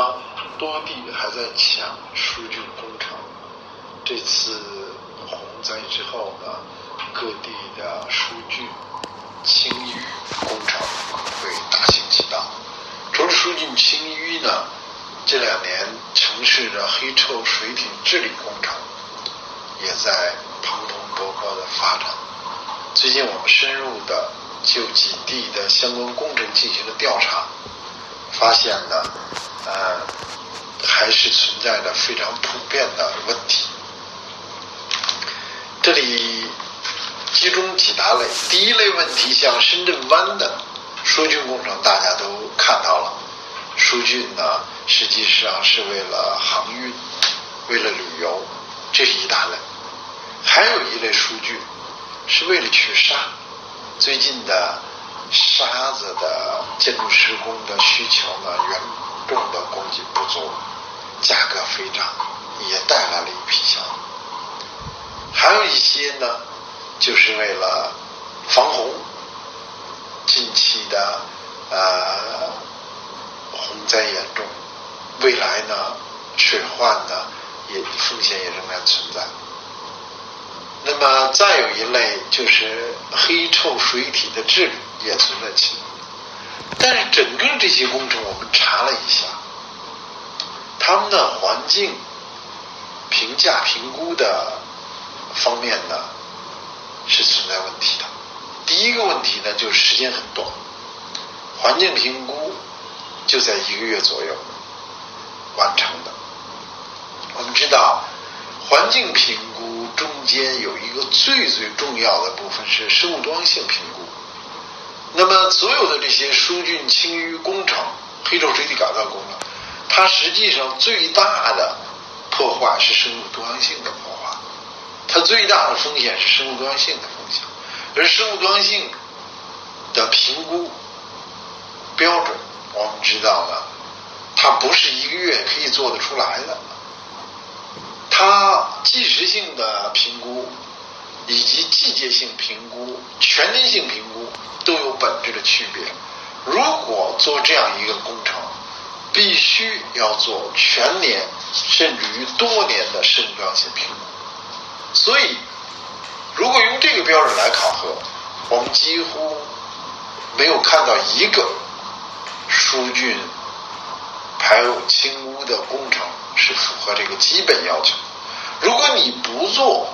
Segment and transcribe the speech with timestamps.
[0.00, 0.16] 方
[0.56, 3.10] 多地还在抢疏浚工程。
[4.02, 4.58] 这次
[5.28, 6.56] 洪灾之后呢，
[7.12, 8.66] 各地的疏浚、
[9.44, 9.92] 清淤
[10.40, 10.80] 工程
[11.42, 12.46] 会大行其道。
[13.12, 14.64] 除了疏浚、清淤呢，
[15.26, 18.74] 这两年城市的黑臭水体治理工程
[19.82, 20.32] 也在
[20.62, 22.06] 蓬蓬勃勃的发展。
[22.94, 24.32] 最近我们深入的
[24.64, 27.44] 就几地的相关工程进行了调查，
[28.32, 29.02] 发现呢，
[29.66, 30.00] 呃，
[30.86, 33.68] 还是存在着非常普遍的问题。
[35.82, 36.46] 这里
[37.32, 40.58] 集中几大类，第一类问题，像深圳湾的
[41.04, 42.24] 疏浚工程，大家都
[42.56, 43.12] 看到了，
[43.76, 46.92] 疏浚呢实际上是为了航运，
[47.68, 48.42] 为了旅游，
[48.92, 49.52] 这是一大类。
[50.44, 51.54] 还有一类疏浚
[52.26, 53.14] 是为了取沙，
[53.98, 54.78] 最近的
[55.30, 58.80] 沙子的建筑施工的需求呢远
[61.22, 62.06] 价格飞涨，
[62.70, 63.90] 也带来了一批项目。
[65.32, 66.26] 还有一些呢，
[66.98, 67.92] 就是为了
[68.48, 68.90] 防洪。
[70.26, 71.20] 近期的
[71.70, 72.52] 呃
[73.50, 74.44] 洪灾严重，
[75.22, 75.96] 未来呢
[76.36, 77.26] 水患呢
[77.68, 79.26] 也风险也仍然存在。
[80.84, 84.72] 那么再有一类就是黑臭水体的治理
[85.04, 85.84] 也存在其中。
[86.78, 89.26] 但是整个这些工程我们查了一下，
[90.90, 91.94] 他们的环境
[93.10, 94.58] 评价评估的。
[95.32, 95.96] 方面呢
[97.06, 98.04] 是存在问题的。
[98.66, 100.44] 第一个问题呢，就是时间很短，
[101.56, 102.52] 环境评估
[103.28, 104.34] 就在一个月左右
[105.56, 106.10] 完成的。
[107.34, 108.02] 我们知道，
[108.68, 114.02] 环境评估中间有一个最最重要的部分是生物多样性评估。
[115.14, 117.78] 那么，所有的这些疏浚清淤工程、
[118.24, 119.49] 黑臭水体改造工程，
[120.00, 121.76] 它实际上最大的
[122.30, 124.34] 破坏是生物多样性的破坏。
[125.06, 127.42] 它最大的风险是生物多样性的风险，
[127.94, 128.88] 而生物多样性
[129.92, 130.70] 的评估
[131.98, 132.34] 标准，
[132.72, 133.62] 我们知道呢，
[134.36, 136.56] 它不是一个月可以做得出来的。
[138.08, 140.50] 它即时性的评估
[141.26, 144.32] 以及季节性评估、全年性评估
[144.64, 145.84] 都有本质的区别。
[146.46, 148.40] 如果做这样一个工程，
[149.12, 151.20] 必须要做全年
[151.52, 153.94] 甚至于多年的生物多样性评估。
[154.92, 155.36] 所以，
[156.34, 157.94] 如果用这个标准来考核，
[158.48, 159.36] 我们几乎
[160.36, 161.48] 没有看到一个
[162.48, 163.16] 疏浚、
[164.38, 166.02] 排污、清污的工程
[166.36, 167.94] 是符合这个基本要求。
[168.60, 169.88] 如果你不做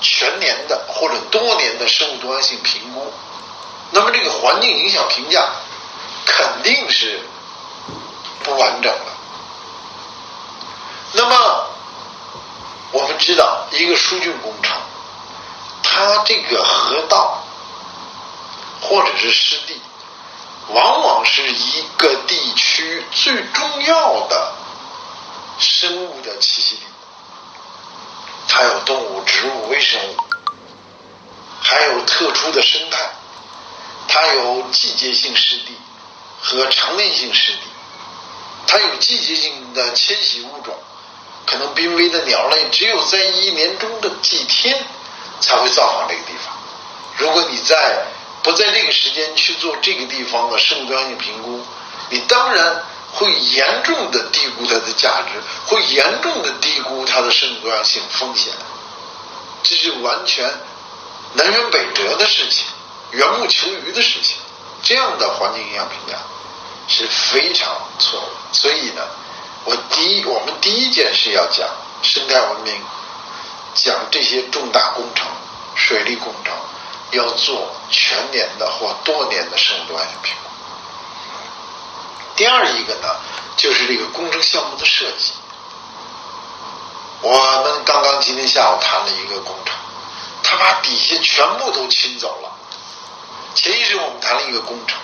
[0.00, 3.12] 全年的或者多年的生物多样性评估，
[3.90, 5.48] 那么这个环境影响评价
[6.24, 7.20] 肯定是
[8.48, 9.12] 不完整的。
[11.12, 11.66] 那么，
[12.92, 14.76] 我们知道，一个疏浚工程，
[15.82, 17.44] 它这个河道
[18.80, 19.80] 或者是湿地，
[20.68, 24.52] 往往是一个地区最重要的
[25.58, 26.82] 生物的栖息地。
[28.48, 30.16] 它有动物、植物、微生物，
[31.62, 33.10] 还有特殊的生态。
[34.08, 35.76] 它有季节性湿地
[36.40, 37.60] 和常年性湿地，
[38.68, 40.72] 它有季节性的迁徙物种。
[41.46, 44.78] 可能濒危的鸟类只有在一年中的几天
[45.40, 46.54] 才会造访这个地方。
[47.16, 48.04] 如果你在
[48.42, 51.64] 不在这个时间去做这个地方的生物多样性评估，
[52.10, 58.52] 你当然会严重的低估它的价值，会严重的低估它的生物多样性风险。
[59.62, 60.52] 这是完全
[61.32, 62.66] 南辕北辙的事情，
[63.12, 64.36] 缘木求鱼的事情。
[64.82, 66.18] 这样的环境营养评价
[66.88, 68.54] 是非常错误。
[68.54, 69.02] 所以呢。
[69.64, 71.68] 我第一，我们第一件事要讲
[72.00, 72.80] 生态文明，
[73.74, 75.26] 讲这些重大工程、
[75.74, 76.54] 水利工程
[77.10, 80.48] 要做全年的或多年的生物多样性评估。
[82.34, 83.08] 第二一个呢，
[83.58, 85.32] 就是这个工程项目的设计。
[87.20, 89.74] 我们刚刚今天下午谈了一个工程，
[90.42, 92.50] 他把底下全部都清走了。
[93.54, 94.98] 前一阵我们谈了一个工程，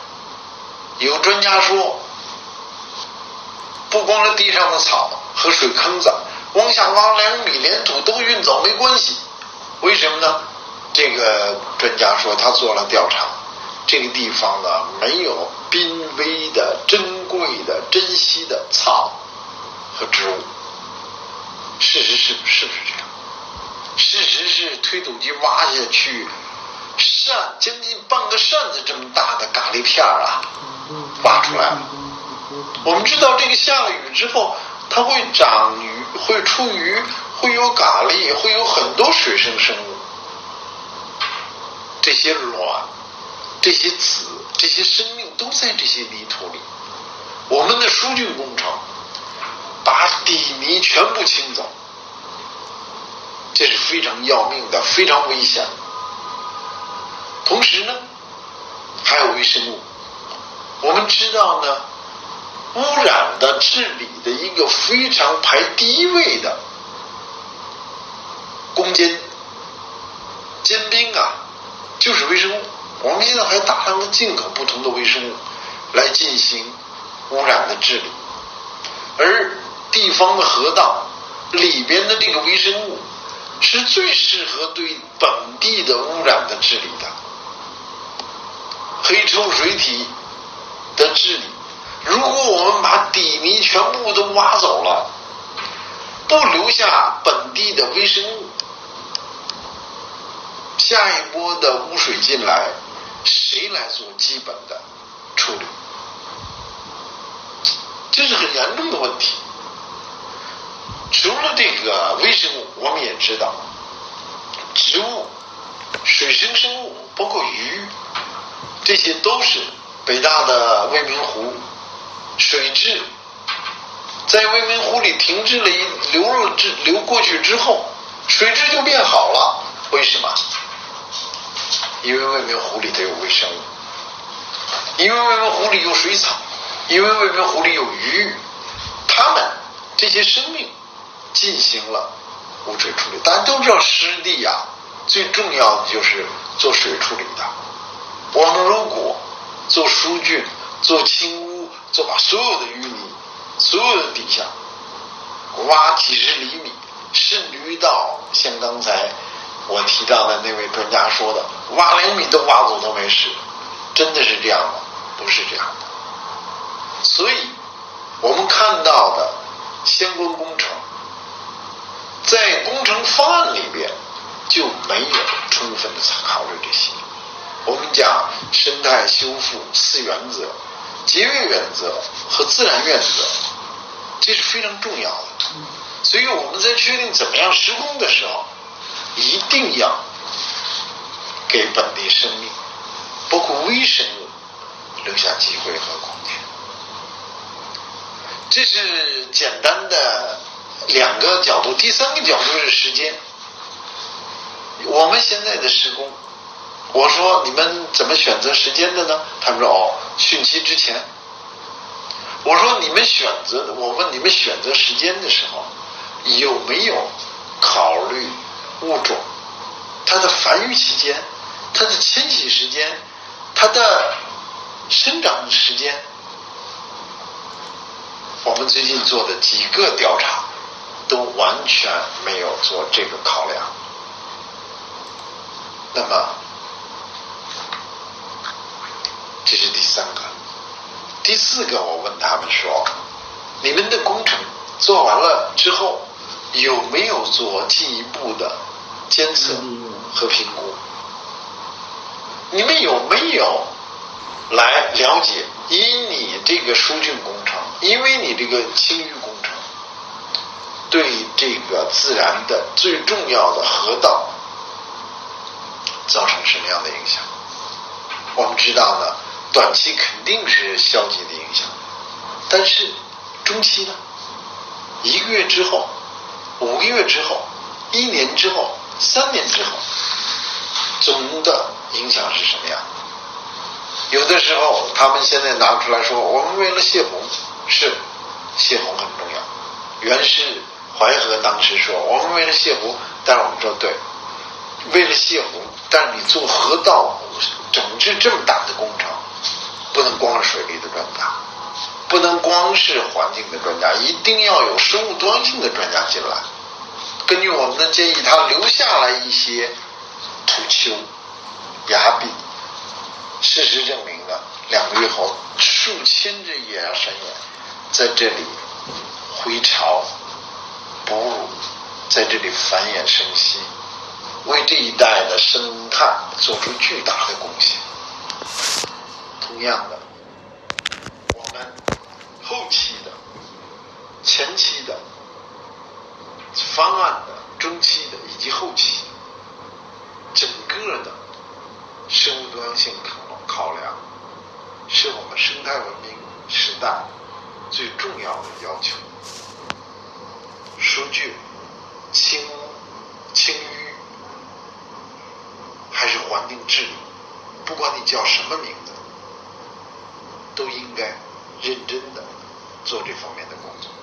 [0.98, 2.00] 有专家说。
[3.90, 6.12] 不光是地上的草和水坑子，
[6.54, 9.16] 往下挖两米连土都运走没关系，
[9.82, 10.40] 为什么呢？
[10.92, 13.28] 这个专家说他做了调查，
[13.86, 14.68] 这个地方呢
[15.00, 17.38] 没有濒危的、珍贵
[17.68, 19.12] 的、珍稀的草
[19.96, 20.38] 和植物。
[21.78, 22.98] 事实是是不是这样？
[23.96, 26.26] 事实是推土机挖下去，
[26.96, 30.42] 扇将近半个扇子这么大的咖喱片儿啊，
[31.22, 31.78] 挖出来了。
[32.84, 34.56] 我们知道这个下了雨之后，
[34.90, 37.02] 它会长鱼，会出鱼，
[37.40, 39.96] 会有蛤蜊，会有很多水生生物。
[42.02, 42.82] 这些卵、
[43.62, 44.26] 这些籽、
[44.58, 46.60] 这些生命都在这些泥土里。
[47.48, 48.66] 我们的疏浚工程
[49.84, 51.70] 把底泥全部清走，
[53.54, 55.66] 这是非常要命的，非常危险。
[57.44, 57.92] 同时呢，
[59.04, 59.80] 还有微生物。
[60.84, 61.76] 我们知道呢，
[62.74, 66.58] 污染的治理的一个非常排第一位的
[68.74, 69.18] 攻坚
[70.62, 71.32] 尖兵啊，
[71.98, 72.62] 就是微生物。
[73.02, 75.34] 我们现在还大量的进口不同的微生物
[75.94, 76.64] 来进行。
[77.30, 78.02] 污染的治理，
[79.16, 79.50] 而
[79.90, 81.06] 地方的河道
[81.52, 82.98] 里边的这个微生物
[83.62, 87.08] 是最适合对本地的污染的治理的。
[89.04, 90.06] 黑臭水体
[90.96, 91.44] 的治理，
[92.04, 95.10] 如果我们把底泥全部都挖走了，
[96.28, 98.48] 不留下本地的微生物，
[100.78, 102.68] 下一波的污水进来，
[103.24, 104.80] 谁来做基本的
[105.36, 105.60] 处理？
[108.10, 109.34] 这是很严重的问题。
[111.10, 113.54] 除了这个微生物，我们也知道，
[114.74, 115.26] 植物、
[116.04, 117.86] 水生生物，包括鱼，
[118.84, 119.60] 这些都是
[120.04, 121.52] 北大的未名湖
[122.36, 123.02] 水质，
[124.26, 127.84] 在未名湖里停滞了一流入之流过去之后，
[128.28, 129.64] 水质就变好了。
[129.90, 130.34] 为什么？
[132.02, 133.60] 因为未名湖里头有微生物，
[134.98, 136.36] 因为未名湖里有水草。
[136.86, 138.36] 因为未名湖里有鱼，
[139.08, 139.42] 它们
[139.96, 140.68] 这些生命
[141.32, 142.12] 进行了
[142.66, 143.18] 污水处理。
[143.24, 144.66] 大家都知道湿地呀，
[145.06, 146.26] 最重要的就是
[146.58, 147.44] 做水处理的。
[148.34, 149.16] 我们如果
[149.74, 150.44] 做疏浚、
[150.82, 152.94] 做清污、做把所有的淤泥、
[153.58, 154.44] 所有的底下
[155.66, 156.72] 挖几十厘米，
[157.12, 159.10] 甚至于到像刚才
[159.66, 161.44] 我提到的那位专家说的，
[161.74, 163.28] 挖两米都挖走都没事，
[163.96, 164.74] 真的是这样吗？
[165.18, 165.86] 不是这样的。
[167.02, 167.36] 所以，
[168.20, 169.34] 我们看到的
[169.84, 170.68] 相关工程，
[172.22, 173.90] 在工程方案里边
[174.48, 175.16] 就没有
[175.50, 176.92] 充分的考虑这些。
[177.66, 180.48] 我们讲生态修复四原则、
[181.06, 183.24] 节约原则和自然原则，
[184.20, 185.26] 这是非常重要的。
[186.02, 188.44] 所以我们在确定怎么样施工的时候，
[189.16, 190.04] 一定要
[191.48, 192.50] 给本地生命，
[193.30, 194.28] 包括微生物
[195.04, 196.34] 留下机会和空间。
[198.50, 200.38] 这是简单的
[200.88, 203.14] 两个角度，第三个角度是时间。
[204.84, 206.12] 我们现在的施工，
[206.94, 209.20] 我说你们怎么选择时间的呢？
[209.40, 211.04] 他们说哦，汛期之前。
[212.44, 215.64] 我说你们选择，我问你们选择时间的时候，
[216.38, 216.94] 有没有
[217.60, 218.28] 考虑
[218.82, 219.16] 物种、
[220.06, 221.20] 它的繁育期间、
[221.72, 222.96] 它的迁徙时间、
[223.56, 224.14] 它的
[224.88, 226.00] 生长的时间？
[228.44, 230.44] 我们最近做的几个调查，
[231.08, 231.90] 都完全
[232.24, 233.66] 没有做这个考量。
[235.94, 236.28] 那么，
[239.54, 240.20] 这是第三个。
[241.22, 242.84] 第四个，我问他们说
[243.62, 244.36] ：“你们的工程
[244.80, 246.00] 做完了之后，
[246.54, 248.52] 有没有做进一步的
[249.08, 249.54] 监测
[250.12, 250.74] 和评估？
[252.50, 253.64] 你们有没有
[254.50, 255.46] 来了解？
[255.68, 259.52] 以你这个疏浚工程？”因为你这个清淤工程
[260.90, 264.30] 对这个自然的最重要的河道
[266.08, 267.22] 造成什么样的影响？
[268.34, 269.14] 我们知道呢，
[269.54, 271.66] 短期肯定是消极的影响，
[272.50, 272.90] 但是
[273.44, 273.94] 中期呢，
[275.04, 275.88] 一个月之后、
[276.58, 277.40] 五个月之后、
[277.92, 279.70] 一年之后、三年之后，
[281.00, 282.78] 总的影响是什么样？
[284.10, 287.12] 有的时候他们现在拿出来说，我们为了泄洪。
[287.66, 287.90] 是，
[288.58, 289.40] 泄洪很重要。
[290.00, 290.62] 原是
[290.98, 292.94] 淮河当时说，我们为了泄洪，
[293.24, 293.94] 但是我们说对，
[294.92, 297.18] 为了泄洪，但是你做河道
[297.72, 299.08] 整治这么大的工程，
[299.94, 301.32] 不能光是水利的专家，
[302.08, 306.36] 不能光是环境的专家，一定要有生物多样性的专家进来。
[307.26, 309.70] 根据我们的建议，他留下来一些
[310.46, 310.90] 土丘、
[311.88, 312.26] 崖壁。
[313.40, 314.34] 事实证明呢，
[314.68, 317.34] 两个月后，数千只野鸭山羊。
[317.92, 318.44] 在这里
[319.36, 320.02] 回巢、
[321.04, 321.48] 哺乳，
[322.08, 323.58] 在这里繁衍生息，
[324.46, 326.04] 为这一带的生态
[326.40, 327.78] 做出巨大的贡献。
[329.54, 329.96] 同样的，
[331.32, 331.72] 我们
[332.42, 333.12] 后期的、
[334.24, 334.98] 前期的、
[336.74, 339.04] 方案的、中期的以及后期，
[340.34, 341.12] 整个的
[342.08, 343.94] 生物多样性考考量，
[344.88, 346.10] 是我们生态文明
[346.48, 347.04] 时代
[347.70, 348.96] 最重要的要求。
[350.80, 351.32] 数据
[352.10, 352.44] 清
[353.32, 353.94] 清淤
[355.92, 356.92] 还是环境治理，
[357.64, 358.92] 不管你叫什么名字，
[360.54, 361.04] 都应该
[361.62, 362.24] 认真的
[362.84, 363.93] 做这方面的工作。